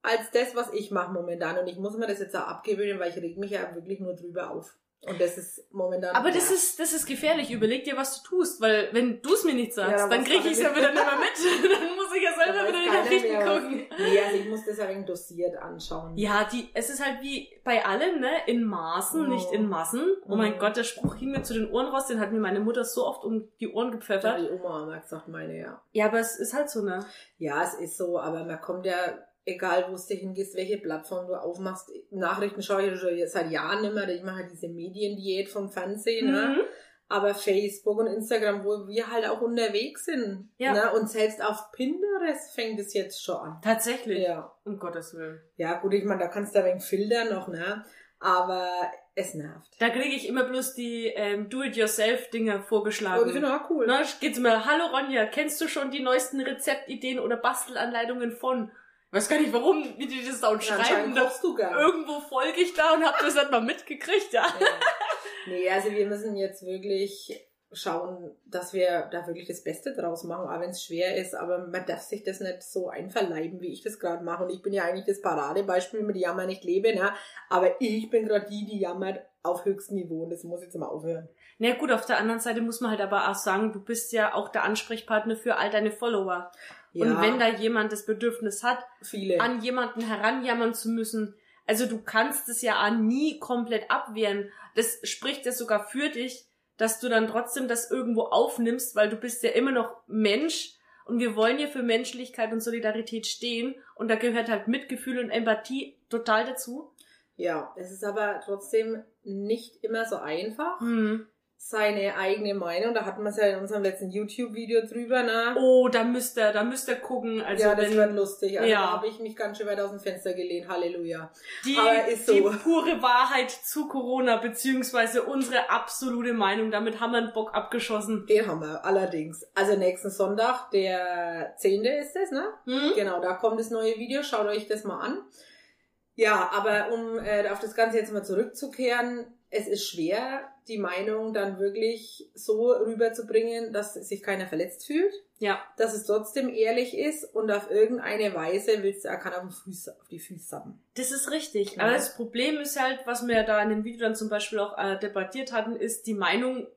als 0.01 0.31
das, 0.31 0.55
was 0.55 0.71
ich 0.73 0.91
mache 0.91 1.11
momentan. 1.11 1.57
Und 1.57 1.67
ich 1.67 1.77
muss 1.77 1.97
mir 1.97 2.07
das 2.07 2.19
jetzt 2.19 2.35
auch 2.35 2.47
abgewöhnen, 2.47 2.99
weil 2.99 3.09
ich 3.09 3.17
reg 3.17 3.37
mich 3.37 3.51
ja 3.51 3.73
wirklich 3.73 3.99
nur 3.99 4.15
drüber 4.15 4.51
auf. 4.51 4.77
Und 5.01 5.19
das 5.21 5.37
ist 5.37 5.65
momentan. 5.71 6.13
Aber 6.13 6.29
das 6.29 6.51
ist, 6.51 6.77
das 6.77 6.91
ist 6.91 7.05
gefährlich. 7.05 7.51
Überleg 7.51 7.85
dir, 7.85 7.95
was 7.95 8.21
du 8.21 8.27
tust, 8.27 8.59
weil 8.59 8.89
wenn 8.91 9.21
du 9.21 9.33
es 9.33 9.45
mir 9.45 9.53
nicht 9.53 9.73
sagst, 9.73 9.91
ja, 9.91 10.07
dann 10.09 10.25
krieg 10.25 10.43
ich 10.43 10.51
es 10.51 10.59
ja 10.59 10.75
wieder 10.75 10.91
nicht 10.91 11.05
mehr 11.05 11.17
mit. 11.17 11.71
dann 11.71 11.95
muss 11.95 12.13
ich 12.13 12.21
ja 12.21 12.33
selber 12.33 12.67
wieder 12.67 12.81
die 12.83 12.89
Nachrichten 12.89 13.27
gucken. 13.39 13.85
Nee, 13.99 14.19
also 14.19 14.37
ich 14.37 14.49
muss 14.49 14.65
das 14.65 14.77
ja 14.77 15.01
dosiert 15.01 15.57
anschauen. 15.57 16.17
Ja, 16.17 16.47
die, 16.51 16.69
es 16.73 16.89
ist 16.89 17.05
halt 17.05 17.21
wie 17.21 17.49
bei 17.63 17.85
allem, 17.85 18.19
ne, 18.19 18.29
in 18.47 18.63
Maßen, 18.63 19.25
oh. 19.25 19.29
nicht 19.29 19.51
in 19.51 19.67
Massen. 19.67 20.03
Oh, 20.23 20.33
oh 20.33 20.35
mein 20.35 20.57
Gott, 20.57 20.77
der 20.77 20.83
Spruch 20.83 21.17
ging 21.17 21.31
mir 21.31 21.43
zu 21.43 21.53
den 21.53 21.69
Ohren 21.71 21.87
raus, 21.87 22.07
den 22.07 22.19
hat 22.19 22.31
mir 22.31 22.39
meine 22.39 22.59
Mutter 22.59 22.83
so 22.83 23.05
oft 23.05 23.23
um 23.23 23.49
die 23.59 23.71
Ohren 23.71 23.91
gepfeffert. 23.91 24.39
Ja, 24.39 24.45
die 24.45 24.51
Oma 24.51 24.89
hat 24.93 25.03
gesagt, 25.03 25.27
meine, 25.27 25.57
ja. 25.57 25.81
Ja, 25.91 26.05
aber 26.05 26.19
es 26.19 26.39
ist 26.39 26.53
halt 26.53 26.69
so, 26.69 26.81
ne? 26.81 27.05
Ja, 27.37 27.63
es 27.63 27.73
ist 27.75 27.97
so, 27.97 28.19
aber 28.19 28.45
man 28.45 28.61
kommt 28.61 28.85
ja 28.85 28.95
egal 29.49 29.85
wo 29.89 29.95
du 29.95 30.15
hingehst, 30.15 30.55
welche 30.55 30.77
Plattform 30.77 31.27
du 31.27 31.33
aufmachst. 31.33 31.91
Nachrichten 32.11 32.61
schaue 32.61 32.85
ich 32.85 32.99
schon 32.99 33.09
seit 33.25 33.51
Jahren 33.51 33.83
immer, 33.83 34.07
ich 34.07 34.23
mache 34.23 34.47
diese 34.49 34.69
Mediendiät 34.69 35.49
vom 35.49 35.69
Fernsehen, 35.69 36.31
ne? 36.31 36.49
mhm. 36.49 36.61
Aber 37.09 37.33
Facebook 37.33 37.97
und 37.97 38.07
Instagram, 38.07 38.63
wo 38.63 38.87
wir 38.87 39.11
halt 39.11 39.27
auch 39.27 39.41
unterwegs 39.41 40.05
sind. 40.05 40.49
Ja. 40.57 40.73
Ne? 40.73 40.93
Und 40.93 41.09
selbst 41.09 41.43
auf 41.43 41.71
Pinterest 41.71 42.53
fängt 42.53 42.79
es 42.79 42.93
jetzt 42.93 43.23
schon 43.23 43.35
an. 43.35 43.59
Tatsächlich? 43.63 44.19
Ja. 44.19 44.53
Um 44.63 44.77
Gottes 44.77 45.15
Willen. 45.15 45.41
Ja, 45.57 45.73
gut, 45.79 45.93
ich 45.95 46.05
meine, 46.05 46.21
da 46.21 46.27
kannst 46.27 46.53
du 46.53 46.59
ein 46.59 46.65
wenig 46.65 46.83
filtern 46.83 47.33
noch, 47.33 47.47
ne? 47.47 47.83
Aber 48.19 48.69
es 49.15 49.33
nervt. 49.33 49.69
Da 49.79 49.89
kriege 49.89 50.15
ich 50.15 50.27
immer 50.27 50.43
bloß 50.43 50.75
die 50.75 51.07
ähm, 51.07 51.49
Do-it-yourself-Dinger 51.49 52.61
vorgeschlagen. 52.61 53.43
Oh, 53.43 53.47
auch 53.47 53.69
cool. 53.69 53.85
Na, 53.87 54.03
geht's 54.19 54.37
immer, 54.37 54.65
hallo 54.65 54.87
Ronja, 54.87 55.25
kennst 55.25 55.59
du 55.61 55.67
schon 55.67 55.89
die 55.89 56.03
neuesten 56.03 56.41
Rezeptideen 56.41 57.19
oder 57.19 57.37
Bastelanleitungen 57.37 58.33
von? 58.33 58.71
weiß 59.11 59.29
gar 59.29 59.39
nicht, 59.39 59.53
warum 59.53 59.97
wie 59.97 60.05
die 60.05 60.23
das 60.23 60.41
da 60.41 60.49
und 60.49 60.63
ja, 60.63 60.83
schreiben. 60.83 61.15
Da 61.15 61.31
du 61.41 61.55
gar. 61.55 61.79
Irgendwo 61.79 62.19
folge 62.19 62.61
ich 62.61 62.73
da 62.73 62.93
und 62.93 63.03
hab 63.03 63.17
das 63.19 63.35
halt 63.35 63.51
mal 63.51 63.61
mitgekriegt, 63.61 64.31
ja. 64.31 64.45
ja. 64.59 64.67
Nee, 65.47 65.69
also 65.69 65.91
wir 65.91 66.07
müssen 66.07 66.35
jetzt 66.35 66.65
wirklich 66.65 67.49
schauen, 67.71 68.31
dass 68.45 68.73
wir 68.73 69.07
da 69.11 69.27
wirklich 69.27 69.47
das 69.47 69.63
Beste 69.63 69.93
draus 69.93 70.23
machen, 70.23 70.49
auch 70.49 70.59
wenn 70.59 70.71
es 70.71 70.83
schwer 70.83 71.15
ist, 71.17 71.35
aber 71.35 71.67
man 71.67 71.85
darf 71.85 72.01
sich 72.01 72.23
das 72.23 72.39
nicht 72.39 72.63
so 72.63 72.89
einverleiben, 72.89 73.61
wie 73.61 73.71
ich 73.71 73.83
das 73.83 73.99
gerade 73.99 74.23
mache. 74.23 74.43
Und 74.43 74.49
ich 74.49 74.61
bin 74.61 74.73
ja 74.73 74.85
eigentlich 74.85 75.05
das 75.05 75.21
Paradebeispiel 75.21 76.01
mit 76.01 76.15
Jammer 76.15 76.45
nicht 76.45 76.63
leben, 76.63 76.95
ne? 76.95 77.11
aber 77.49 77.79
ich 77.79 78.09
bin 78.09 78.27
gerade 78.27 78.47
die, 78.49 78.65
die 78.65 78.79
jammert 78.79 79.21
auf 79.43 79.65
höchstem 79.65 79.97
Niveau 79.97 80.23
und 80.23 80.31
das 80.31 80.43
muss 80.43 80.63
jetzt 80.63 80.75
mal 80.75 80.87
aufhören. 80.87 81.29
Na 81.59 81.73
gut, 81.75 81.91
auf 81.91 82.05
der 82.05 82.17
anderen 82.17 82.39
Seite 82.39 82.61
muss 82.61 82.81
man 82.81 82.91
halt 82.91 83.01
aber 83.01 83.29
auch 83.29 83.35
sagen, 83.35 83.71
du 83.71 83.83
bist 83.83 84.11
ja 84.13 84.33
auch 84.33 84.49
der 84.49 84.63
Ansprechpartner 84.63 85.35
für 85.35 85.57
all 85.57 85.69
deine 85.69 85.91
Follower. 85.91 86.51
Ja. 86.93 87.05
Und 87.05 87.21
wenn 87.21 87.39
da 87.39 87.49
jemand 87.49 87.91
das 87.91 88.05
Bedürfnis 88.05 88.63
hat, 88.63 88.79
Viele. 89.01 89.39
an 89.39 89.61
jemanden 89.61 90.01
heranjammern 90.01 90.73
zu 90.73 90.89
müssen, 90.89 91.35
also 91.69 91.85
du 91.85 92.01
kannst 92.01 92.49
es 92.49 92.63
ja 92.63 92.89
nie 92.89 93.37
komplett 93.37 93.91
abwehren. 93.91 94.51
Das 94.73 94.99
spricht 95.03 95.45
ja 95.45 95.51
sogar 95.51 95.87
für 95.87 96.09
dich, 96.09 96.47
dass 96.77 96.99
du 96.99 97.09
dann 97.09 97.27
trotzdem 97.27 97.67
das 97.67 97.91
irgendwo 97.91 98.23
aufnimmst, 98.23 98.95
weil 98.95 99.07
du 99.07 99.15
bist 99.15 99.43
ja 99.43 99.51
immer 99.51 99.71
noch 99.71 100.01
Mensch 100.07 100.79
und 101.05 101.19
wir 101.19 101.35
wollen 101.35 101.59
ja 101.59 101.67
für 101.67 101.83
Menschlichkeit 101.83 102.51
und 102.51 102.61
Solidarität 102.61 103.27
stehen 103.27 103.75
und 103.93 104.07
da 104.07 104.15
gehört 104.15 104.49
halt 104.49 104.67
Mitgefühl 104.67 105.19
und 105.19 105.29
Empathie 105.29 105.95
total 106.09 106.47
dazu. 106.47 106.91
Ja, 107.35 107.71
es 107.77 107.91
ist 107.91 108.03
aber 108.03 108.41
trotzdem 108.43 109.03
nicht 109.23 109.83
immer 109.83 110.05
so 110.05 110.15
einfach. 110.15 110.81
Mhm 110.81 111.27
seine 111.61 112.15
eigene 112.15 112.53
Meinung. 112.53 112.93
Da 112.93 113.05
hatten 113.05 113.21
wir 113.21 113.31
es 113.31 113.37
ja 113.37 113.47
in 113.47 113.59
unserem 113.59 113.83
letzten 113.83 114.09
YouTube-Video 114.09 114.81
drüber, 114.87 115.23
ne? 115.23 115.57
Oh, 115.59 115.89
da 115.89 116.05
müsst 116.05 116.37
ihr, 116.37 116.53
da 116.53 116.63
müsst 116.63 116.87
ihr 116.87 116.95
gucken. 116.95 117.41
Also 117.41 117.63
ja, 117.65 117.75
das 117.75 117.89
wenn, 117.89 117.97
wird 117.97 118.13
lustig. 118.13 118.57
Also 118.57 118.71
ja. 118.71 118.81
da 118.81 118.91
habe 118.93 119.07
ich 119.07 119.19
mich 119.19 119.35
ganz 119.35 119.57
schön 119.57 119.67
weit 119.67 119.79
aus 119.81 119.91
dem 119.91 119.99
Fenster 119.99 120.33
gelehnt. 120.33 120.69
Halleluja. 120.69 121.29
Die, 121.65 121.75
so. 122.15 122.31
die 122.31 122.41
pure 122.41 123.01
Wahrheit 123.01 123.51
zu 123.51 123.89
Corona, 123.89 124.37
beziehungsweise 124.37 125.23
unsere 125.23 125.69
absolute 125.69 126.31
Meinung. 126.31 126.71
Damit 126.71 127.01
haben 127.01 127.11
wir 127.11 127.17
einen 127.17 127.33
Bock 127.33 127.53
abgeschossen. 127.53 128.25
Den 128.25 128.47
haben 128.47 128.61
wir, 128.61 128.85
allerdings. 128.85 129.45
Also 129.53 129.75
nächsten 129.75 130.11
Sonntag, 130.11 130.71
der 130.71 131.55
10. 131.57 131.83
ist 131.83 132.15
es, 132.15 132.31
ne? 132.31 132.45
Hm? 132.65 132.93
Genau, 132.95 133.19
da 133.19 133.33
kommt 133.33 133.59
das 133.59 133.69
neue 133.69 133.97
Video. 133.97 134.23
Schaut 134.23 134.47
euch 134.47 134.67
das 134.67 134.85
mal 134.85 135.01
an. 135.01 135.21
Ja, 136.15 136.51
aber 136.53 136.93
um 136.93 137.19
äh, 137.19 137.49
auf 137.49 137.59
das 137.59 137.75
Ganze 137.75 137.97
jetzt 137.97 138.13
mal 138.13 138.23
zurückzukehren, 138.23 139.25
es 139.51 139.67
ist 139.67 139.89
schwer, 139.89 140.47
die 140.67 140.77
Meinung 140.77 141.33
dann 141.33 141.59
wirklich 141.59 142.29
so 142.35 142.71
rüberzubringen, 142.71 143.73
dass 143.73 143.95
sich 143.95 144.21
keiner 144.21 144.47
verletzt 144.47 144.85
fühlt. 144.85 145.13
Ja. 145.39 145.59
Dass 145.77 145.95
es 145.95 146.05
trotzdem 146.05 146.53
ehrlich 146.53 146.95
ist 146.95 147.23
und 147.23 147.49
auf 147.49 147.71
irgendeine 147.71 148.35
Weise 148.35 148.83
willst 148.83 149.05
du, 149.05 149.09
er 149.09 149.17
kann 149.17 149.33
auf, 149.33 149.55
Fuß, 149.63 149.89
auf 149.89 150.07
die 150.09 150.19
Füße 150.19 150.45
sappen. 150.45 150.79
Das 150.95 151.11
ist 151.11 151.31
richtig. 151.31 151.75
Ja. 151.75 151.83
Aber 151.83 151.93
das 151.93 152.15
Problem 152.15 152.59
ist 152.59 152.79
halt, 152.79 152.99
was 153.05 153.25
wir 153.25 153.43
da 153.43 153.61
in 153.63 153.69
dem 153.69 153.83
Video 153.83 154.01
dann 154.01 154.15
zum 154.15 154.29
Beispiel 154.29 154.59
auch 154.59 154.77
äh, 154.77 154.99
debattiert 154.99 155.51
hatten, 155.51 155.75
ist, 155.75 156.05
die 156.05 156.13
Meinung 156.13 156.67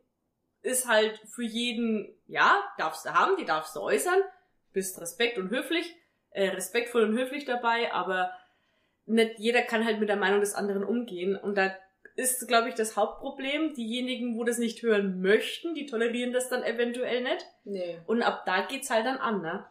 ist 0.62 0.88
halt 0.88 1.20
für 1.26 1.42
jeden, 1.42 2.14
ja, 2.26 2.62
darfst 2.78 3.04
du 3.04 3.10
haben, 3.10 3.36
die 3.36 3.44
darfst 3.44 3.76
du 3.76 3.80
äußern, 3.80 4.20
bist 4.72 4.98
respekt 5.00 5.36
und 5.36 5.50
höflich, 5.50 5.94
äh, 6.30 6.48
respektvoll 6.48 7.02
und 7.02 7.18
höflich 7.18 7.44
dabei, 7.44 7.92
aber 7.92 8.30
nicht 9.04 9.38
jeder 9.38 9.62
kann 9.62 9.84
halt 9.84 9.98
mit 10.00 10.08
der 10.08 10.16
Meinung 10.16 10.40
des 10.40 10.54
anderen 10.54 10.84
umgehen. 10.84 11.36
Und 11.36 11.58
da 11.58 11.76
ist, 12.16 12.46
glaube 12.48 12.68
ich, 12.68 12.74
das 12.74 12.96
Hauptproblem. 12.96 13.74
Diejenigen, 13.74 14.36
wo 14.36 14.44
das 14.44 14.58
nicht 14.58 14.82
hören 14.82 15.20
möchten, 15.20 15.74
die 15.74 15.86
tolerieren 15.86 16.32
das 16.32 16.48
dann 16.48 16.62
eventuell 16.62 17.22
nicht. 17.22 17.46
Nee. 17.64 17.98
Und 18.06 18.22
ab 18.22 18.44
da 18.46 18.66
geht's 18.66 18.90
halt 18.90 19.06
dann 19.06 19.18
an, 19.18 19.42
ne? 19.42 19.64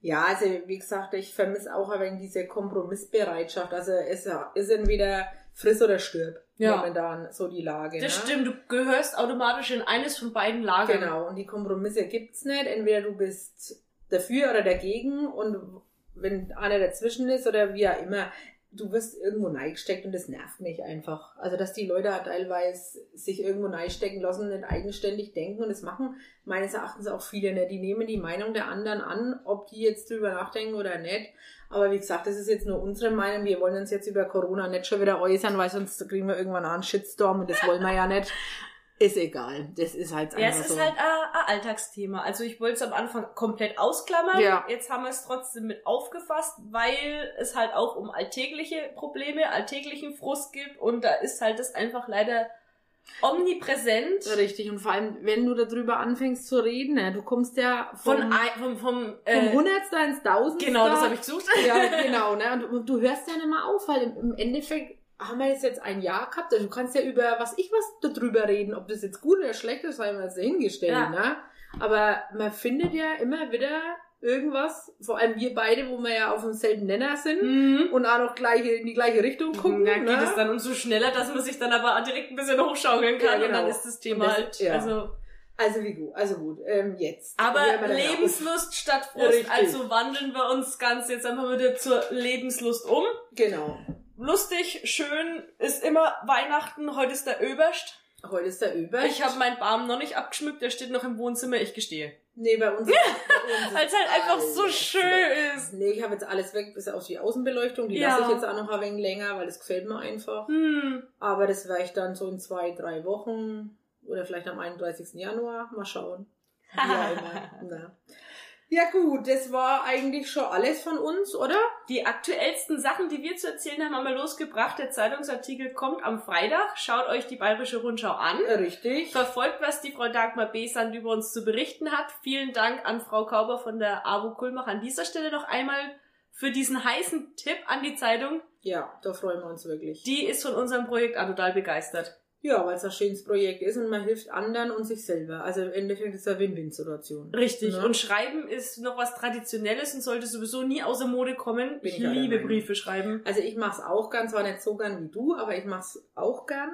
Ja, 0.00 0.26
also 0.26 0.44
wie 0.66 0.78
gesagt, 0.78 1.14
ich 1.14 1.34
vermisse 1.34 1.74
auch 1.74 1.90
ein 1.90 2.00
wenig 2.00 2.20
diese 2.20 2.46
Kompromissbereitschaft. 2.46 3.72
Also 3.72 3.92
es 3.92 4.28
ist 4.54 4.70
entweder 4.70 5.26
friss 5.54 5.82
oder 5.82 5.98
stirb 5.98 6.40
Ja. 6.56 6.76
momentan 6.76 7.32
so 7.32 7.48
die 7.48 7.62
Lage. 7.62 8.00
Das 8.00 8.16
ne? 8.16 8.26
stimmt, 8.26 8.46
du 8.46 8.52
gehörst 8.68 9.18
automatisch 9.18 9.72
in 9.72 9.82
eines 9.82 10.16
von 10.16 10.32
beiden 10.32 10.62
Lagern. 10.62 11.00
Genau, 11.00 11.26
und 11.26 11.34
die 11.34 11.46
Kompromisse 11.46 12.06
gibt's 12.06 12.44
nicht. 12.44 12.66
Entweder 12.66 13.02
du 13.02 13.16
bist 13.16 13.82
dafür 14.10 14.50
oder 14.50 14.62
dagegen 14.62 15.26
und 15.26 15.82
wenn 16.14 16.52
einer 16.52 16.78
dazwischen 16.78 17.28
ist 17.28 17.46
oder 17.46 17.74
wie 17.74 17.88
auch 17.88 18.00
immer, 18.00 18.30
du 18.70 18.92
wirst 18.92 19.18
irgendwo 19.18 19.48
neigesteckt 19.48 20.04
und 20.04 20.12
das 20.12 20.28
nervt 20.28 20.60
mich 20.60 20.82
einfach. 20.82 21.36
Also, 21.38 21.56
dass 21.56 21.72
die 21.72 21.86
Leute 21.86 22.08
teilweise 22.24 23.00
sich 23.14 23.42
irgendwo 23.42 23.68
neigstecken 23.68 24.20
lassen, 24.20 24.48
nicht 24.48 24.64
eigenständig 24.64 25.32
denken 25.32 25.62
und 25.62 25.68
das 25.68 25.82
machen 25.82 26.16
meines 26.44 26.74
Erachtens 26.74 27.06
auch 27.06 27.22
viele 27.22 27.54
nicht. 27.54 27.70
Die 27.70 27.80
nehmen 27.80 28.06
die 28.06 28.18
Meinung 28.18 28.52
der 28.52 28.68
anderen 28.68 29.00
an, 29.00 29.40
ob 29.44 29.68
die 29.68 29.82
jetzt 29.82 30.10
drüber 30.10 30.32
nachdenken 30.32 30.74
oder 30.74 30.98
nicht. 30.98 31.32
Aber 31.70 31.90
wie 31.90 31.98
gesagt, 31.98 32.26
das 32.26 32.36
ist 32.36 32.48
jetzt 32.48 32.66
nur 32.66 32.80
unsere 32.80 33.10
Meinung. 33.10 33.44
Wir 33.44 33.60
wollen 33.60 33.76
uns 33.76 33.90
jetzt 33.90 34.06
über 34.06 34.24
Corona 34.24 34.68
nicht 34.68 34.86
schon 34.86 35.00
wieder 35.00 35.20
äußern, 35.20 35.58
weil 35.58 35.68
sonst 35.68 36.08
kriegen 36.08 36.26
wir 36.26 36.36
irgendwann 36.36 36.64
einen 36.64 36.82
Shitstorm 36.82 37.40
und 37.40 37.50
das 37.50 37.66
wollen 37.66 37.82
wir 37.82 37.92
ja 37.92 38.06
nicht. 38.06 38.32
Ist 38.98 39.16
egal. 39.16 39.68
Das 39.76 39.94
ist 39.94 40.12
halt 40.12 40.32
Ja, 40.32 40.48
einfach 40.48 40.60
es 40.60 40.66
ist 40.66 40.76
so. 40.76 40.80
halt 40.80 40.94
ein, 40.98 41.28
Alltagsthema. 41.46 42.22
Also 42.22 42.44
ich 42.44 42.60
wollte 42.60 42.74
es 42.74 42.82
am 42.82 42.92
Anfang 42.92 43.26
komplett 43.34 43.78
ausklammern. 43.78 44.40
Ja. 44.40 44.64
Jetzt 44.68 44.90
haben 44.90 45.04
wir 45.04 45.10
es 45.10 45.24
trotzdem 45.24 45.68
mit 45.68 45.86
aufgefasst, 45.86 46.58
weil 46.70 47.32
es 47.38 47.56
halt 47.56 47.72
auch 47.74 47.96
um 47.96 48.10
alltägliche 48.10 48.90
Probleme, 48.96 49.50
alltäglichen 49.50 50.14
Frust 50.14 50.52
gibt 50.52 50.78
und 50.78 51.04
da 51.04 51.14
ist 51.14 51.40
halt 51.40 51.58
das 51.58 51.74
einfach 51.74 52.08
leider 52.08 52.48
omnipräsent. 53.22 54.26
Richtig, 54.36 54.70
und 54.70 54.78
vor 54.80 54.92
allem, 54.92 55.16
wenn 55.22 55.46
du 55.46 55.54
darüber 55.54 55.98
anfängst 55.98 56.46
zu 56.46 56.62
reden, 56.62 56.94
ne, 56.94 57.12
du 57.12 57.22
kommst 57.22 57.56
ja 57.56 57.90
Von, 57.94 58.18
vom, 58.18 58.32
ein, 58.32 58.48
vom, 58.58 58.76
vom, 58.76 59.04
vom 59.04 59.14
äh, 59.24 59.52
Hundertster 59.52 60.04
ins 60.04 60.22
Tausendster. 60.22 60.66
Genau, 60.66 60.88
das 60.88 61.00
habe 61.00 61.14
ich 61.14 61.20
gesucht. 61.20 61.46
Ja, 61.66 62.02
genau, 62.02 62.36
ne, 62.36 62.52
und, 62.52 62.64
und 62.64 62.88
du 62.88 63.00
hörst 63.00 63.28
ja 63.28 63.36
nicht 63.36 63.48
mal 63.48 63.62
auf, 63.62 63.88
weil 63.88 64.02
im, 64.02 64.16
im 64.16 64.34
Endeffekt 64.36 64.97
haben 65.20 65.38
wir 65.38 65.48
jetzt, 65.48 65.64
jetzt 65.64 65.82
ein 65.82 66.00
Jahr 66.02 66.30
gehabt, 66.30 66.52
also 66.52 66.64
du 66.64 66.70
kannst 66.70 66.94
ja 66.94 67.02
über 67.02 67.36
was 67.38 67.56
ich 67.58 67.70
was 67.72 68.12
darüber 68.12 68.46
reden, 68.46 68.74
ob 68.74 68.86
das 68.88 69.02
jetzt 69.02 69.20
gut 69.20 69.38
oder 69.38 69.52
schlecht 69.54 69.84
ist, 69.84 69.98
haben 69.98 70.16
wir 70.18 70.24
jetzt 70.24 70.36
dahingestellt, 70.38 70.92
Ja. 70.92 71.08
ne, 71.10 71.36
aber 71.80 72.18
man 72.36 72.52
findet 72.52 72.94
ja 72.94 73.14
immer 73.20 73.50
wieder 73.50 73.80
irgendwas, 74.20 74.92
vor 75.00 75.18
allem 75.18 75.36
wir 75.36 75.54
beide, 75.54 75.88
wo 75.90 75.98
wir 75.98 76.12
ja 76.14 76.34
auf 76.34 76.42
demselben 76.42 76.86
Nenner 76.86 77.16
sind 77.16 77.42
Mhm. 77.42 77.92
und 77.92 78.04
auch 78.06 78.18
noch 78.18 78.34
gleiche, 78.34 78.70
in 78.70 78.86
die 78.86 78.94
gleiche 78.94 79.22
Richtung 79.22 79.52
gucken, 79.52 79.84
Da 79.84 79.94
geht 79.94 80.04
ne? 80.04 80.22
es 80.24 80.34
dann 80.34 80.50
umso 80.50 80.72
schneller, 80.74 81.10
dass 81.12 81.28
man 81.32 81.40
sich 81.42 81.58
dann 81.58 81.72
aber 81.72 82.00
direkt 82.04 82.30
ein 82.30 82.36
bisschen 82.36 82.60
hochschaukeln 82.60 83.18
kann 83.18 83.40
Ja, 83.40 83.46
und 83.46 83.52
dann 83.52 83.64
genau. 83.66 83.76
ist 83.76 83.84
das 83.84 84.00
Thema 84.00 84.24
Das- 84.26 84.34
halt, 84.34 84.60
ja. 84.60 84.72
also. 84.74 85.10
Also 85.60 85.82
wie 85.82 85.94
gut, 85.94 86.14
also 86.14 86.36
gut, 86.36 86.60
ähm, 86.68 86.94
jetzt. 86.98 87.34
Aber 87.36 87.58
dann. 87.80 87.90
Lebenslust 87.96 88.76
statt 88.76 89.06
Frust, 89.12 89.26
Richtig. 89.28 89.50
also 89.50 89.90
wandeln 89.90 90.32
wir 90.32 90.50
uns 90.52 90.78
ganz 90.78 91.08
jetzt 91.10 91.26
einfach 91.26 91.50
wieder 91.52 91.74
zur 91.74 92.00
Lebenslust 92.10 92.86
um. 92.88 93.02
Genau. 93.32 93.76
Lustig, 94.20 94.80
schön, 94.84 95.44
ist 95.58 95.84
immer 95.84 96.12
Weihnachten, 96.26 96.96
heute 96.96 97.12
ist 97.12 97.26
der 97.26 97.40
Öberst. 97.40 98.00
Heute 98.28 98.46
ist 98.46 98.60
der 98.60 98.74
Über. 98.74 99.04
Ich 99.04 99.22
habe 99.24 99.38
meinen 99.38 99.58
Baum 99.60 99.86
noch 99.86 99.98
nicht 99.98 100.16
abgeschmückt, 100.16 100.60
der 100.60 100.70
steht 100.70 100.90
noch 100.90 101.04
im 101.04 101.18
Wohnzimmer, 101.18 101.56
ich 101.58 101.72
gestehe. 101.72 102.12
Nee, 102.34 102.56
bei 102.56 102.72
uns. 102.72 102.88
Weil 103.72 103.86
es 103.86 103.94
halt 103.94 104.08
einfach 104.12 104.40
so 104.40 104.66
schön 104.68 105.02
weg. 105.02 105.54
ist. 105.56 105.72
Nee, 105.74 105.90
ich 105.92 106.02
habe 106.02 106.14
jetzt 106.14 106.24
alles 106.26 106.52
weg, 106.52 106.74
bis 106.74 106.88
auf 106.88 107.06
die 107.06 107.18
Außenbeleuchtung. 107.20 107.88
Die 107.88 107.98
Ja. 107.98 108.08
lasse 108.18 108.22
ich 108.22 108.28
jetzt 108.36 108.44
auch 108.44 108.56
noch 108.56 108.68
ein 108.70 108.80
wenig 108.80 109.00
länger, 109.00 109.36
weil 109.36 109.46
das 109.46 109.60
gefällt 109.60 109.86
mir 109.88 109.98
einfach. 110.00 110.48
Hm. 110.48 111.04
Aber 111.20 111.46
das 111.46 111.68
werde 111.68 111.84
ich 111.84 111.92
dann 111.92 112.16
so 112.16 112.28
in 112.28 112.40
zwei, 112.40 112.72
drei 112.72 113.04
Wochen 113.04 113.76
oder 114.04 114.24
vielleicht 114.24 114.48
am 114.48 114.58
31. 114.58 115.14
Januar 115.14 115.70
mal 115.76 115.84
schauen. 115.86 116.26
Wie 116.72 116.80
auch 116.80 117.12
immer. 117.12 117.50
Na. 117.70 117.96
Ja 118.70 118.90
gut, 118.90 119.26
das 119.26 119.50
war 119.50 119.84
eigentlich 119.84 120.30
schon 120.30 120.44
alles 120.44 120.82
von 120.82 120.98
uns, 120.98 121.34
oder? 121.34 121.56
Die 121.88 122.04
aktuellsten 122.04 122.78
Sachen, 122.78 123.08
die 123.08 123.22
wir 123.22 123.34
zu 123.36 123.50
erzählen 123.50 123.82
haben, 123.82 123.94
haben 123.94 124.04
wir 124.04 124.14
losgebracht. 124.14 124.78
Der 124.78 124.90
Zeitungsartikel 124.90 125.72
kommt 125.72 126.04
am 126.04 126.20
Freitag. 126.20 126.76
Schaut 126.76 127.08
euch 127.08 127.26
die 127.26 127.36
Bayerische 127.36 127.78
Rundschau 127.78 128.12
an. 128.12 128.36
Richtig. 128.36 129.10
Verfolgt, 129.10 129.62
was 129.62 129.80
die 129.80 129.92
Frau 129.92 130.08
Dagmar 130.08 130.52
Besand 130.52 130.94
über 130.94 131.12
uns 131.12 131.32
zu 131.32 131.46
berichten 131.46 131.90
hat. 131.90 132.12
Vielen 132.22 132.52
Dank 132.52 132.84
an 132.84 133.00
Frau 133.00 133.24
Kauber 133.24 133.58
von 133.58 133.78
der 133.78 134.06
AWO 134.06 134.34
Kulmach 134.34 134.66
an 134.66 134.82
dieser 134.82 135.06
Stelle 135.06 135.30
noch 135.30 135.44
einmal 135.44 135.80
für 136.30 136.50
diesen 136.50 136.84
heißen 136.84 137.36
Tipp 137.36 137.56
an 137.66 137.82
die 137.82 137.94
Zeitung. 137.94 138.42
Ja, 138.60 138.92
da 139.02 139.14
freuen 139.14 139.40
wir 139.40 139.46
uns 139.46 139.64
wirklich. 139.64 140.02
Die 140.02 140.26
ist 140.26 140.42
von 140.42 140.54
unserem 140.54 140.86
Projekt 140.86 141.16
total 141.16 141.54
begeistert. 141.54 142.20
Ja, 142.40 142.64
weil 142.64 142.76
es 142.76 142.84
ein 142.84 142.92
schönes 142.92 143.24
Projekt 143.24 143.62
ist 143.62 143.76
und 143.76 143.88
man 143.88 144.04
hilft 144.04 144.30
anderen 144.30 144.70
und 144.70 144.84
sich 144.84 145.04
selber. 145.04 145.42
Also 145.42 145.62
im 145.62 145.72
Endeffekt 145.72 146.14
ist 146.14 146.20
es 146.20 146.28
eine 146.28 146.38
Win-Win-Situation. 146.38 147.34
Richtig. 147.34 147.74
Ne? 147.74 147.84
Und 147.84 147.96
Schreiben 147.96 148.46
ist 148.46 148.78
noch 148.78 148.96
was 148.96 149.14
Traditionelles 149.16 149.94
und 149.94 150.02
sollte 150.02 150.26
sowieso 150.28 150.62
nie 150.62 150.82
außer 150.82 151.08
Mode 151.08 151.34
kommen. 151.34 151.80
Bin 151.80 151.92
ich 151.92 151.98
liebe. 151.98 152.38
Briefe 152.38 152.76
schreiben. 152.76 153.22
Also 153.24 153.40
ich 153.40 153.56
mache 153.56 153.80
es 153.80 153.84
auch 153.84 154.10
gern, 154.10 154.28
zwar 154.28 154.44
nicht 154.44 154.62
so 154.62 154.76
gern 154.76 155.02
wie 155.02 155.10
du, 155.10 155.34
aber 155.34 155.56
ich 155.56 155.64
mache 155.64 155.80
es 155.80 156.08
auch 156.14 156.46
gern. 156.46 156.70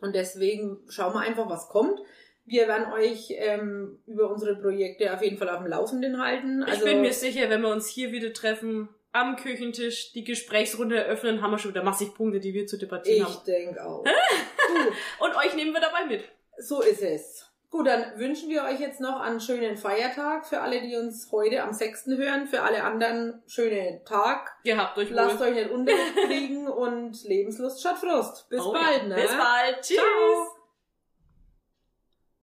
Und 0.00 0.14
deswegen 0.14 0.78
schauen 0.88 1.14
wir 1.14 1.20
einfach, 1.20 1.48
was 1.50 1.68
kommt. 1.68 2.00
Wir 2.44 2.66
werden 2.66 2.92
euch 2.92 3.28
ähm, 3.36 4.00
über 4.06 4.30
unsere 4.30 4.56
Projekte 4.56 5.14
auf 5.14 5.22
jeden 5.22 5.36
Fall 5.36 5.48
auf 5.48 5.58
dem 5.58 5.68
Laufenden 5.68 6.20
halten. 6.20 6.62
Also, 6.62 6.78
ich 6.78 6.92
bin 6.92 7.02
mir 7.02 7.12
sicher, 7.12 7.48
wenn 7.50 7.60
wir 7.60 7.70
uns 7.70 7.88
hier 7.88 8.10
wieder 8.10 8.32
treffen, 8.32 8.88
am 9.12 9.36
Küchentisch, 9.36 10.12
die 10.12 10.24
Gesprächsrunde 10.24 10.96
eröffnen, 10.96 11.42
haben 11.42 11.50
wir 11.50 11.58
schon 11.58 11.70
wieder 11.72 11.84
massig 11.84 12.14
Punkte, 12.14 12.40
die 12.40 12.54
wir 12.54 12.66
zu 12.66 12.78
debattieren 12.78 13.26
ich 13.28 13.34
haben. 13.34 13.44
denke 13.46 13.84
auch. 13.84 14.04
Und 15.20 15.36
euch 15.36 15.54
nehmen 15.54 15.72
wir 15.72 15.80
dabei 15.80 16.04
mit. 16.06 16.24
so 16.58 16.80
ist 16.82 17.02
es. 17.02 17.48
Gut, 17.70 17.86
dann 17.86 18.18
wünschen 18.18 18.50
wir 18.50 18.64
euch 18.64 18.80
jetzt 18.80 19.00
noch 19.00 19.18
einen 19.20 19.40
schönen 19.40 19.78
Feiertag 19.78 20.46
für 20.46 20.60
alle, 20.60 20.82
die 20.82 20.94
uns 20.96 21.30
heute 21.32 21.62
am 21.62 21.72
6. 21.72 22.04
hören. 22.18 22.46
Für 22.46 22.60
alle 22.60 22.84
anderen 22.84 23.42
schönen 23.46 24.04
Tag. 24.04 24.54
Ihr 24.62 24.76
habt 24.76 24.98
euch 24.98 25.08
Lasst 25.08 25.40
wohl. 25.40 25.46
euch 25.48 25.54
nicht 25.54 25.70
unterkriegen 25.70 26.68
und 26.68 27.24
Lebenslust 27.24 27.80
statt 27.80 27.96
Frust. 27.98 28.46
Bis 28.50 28.60
Oh 28.60 28.72
bald, 28.74 29.08
ne? 29.08 29.14
Bis 29.14 29.30
bald. 29.30 29.80
Tschüss. 29.80 29.96
Ciao. 29.96 30.51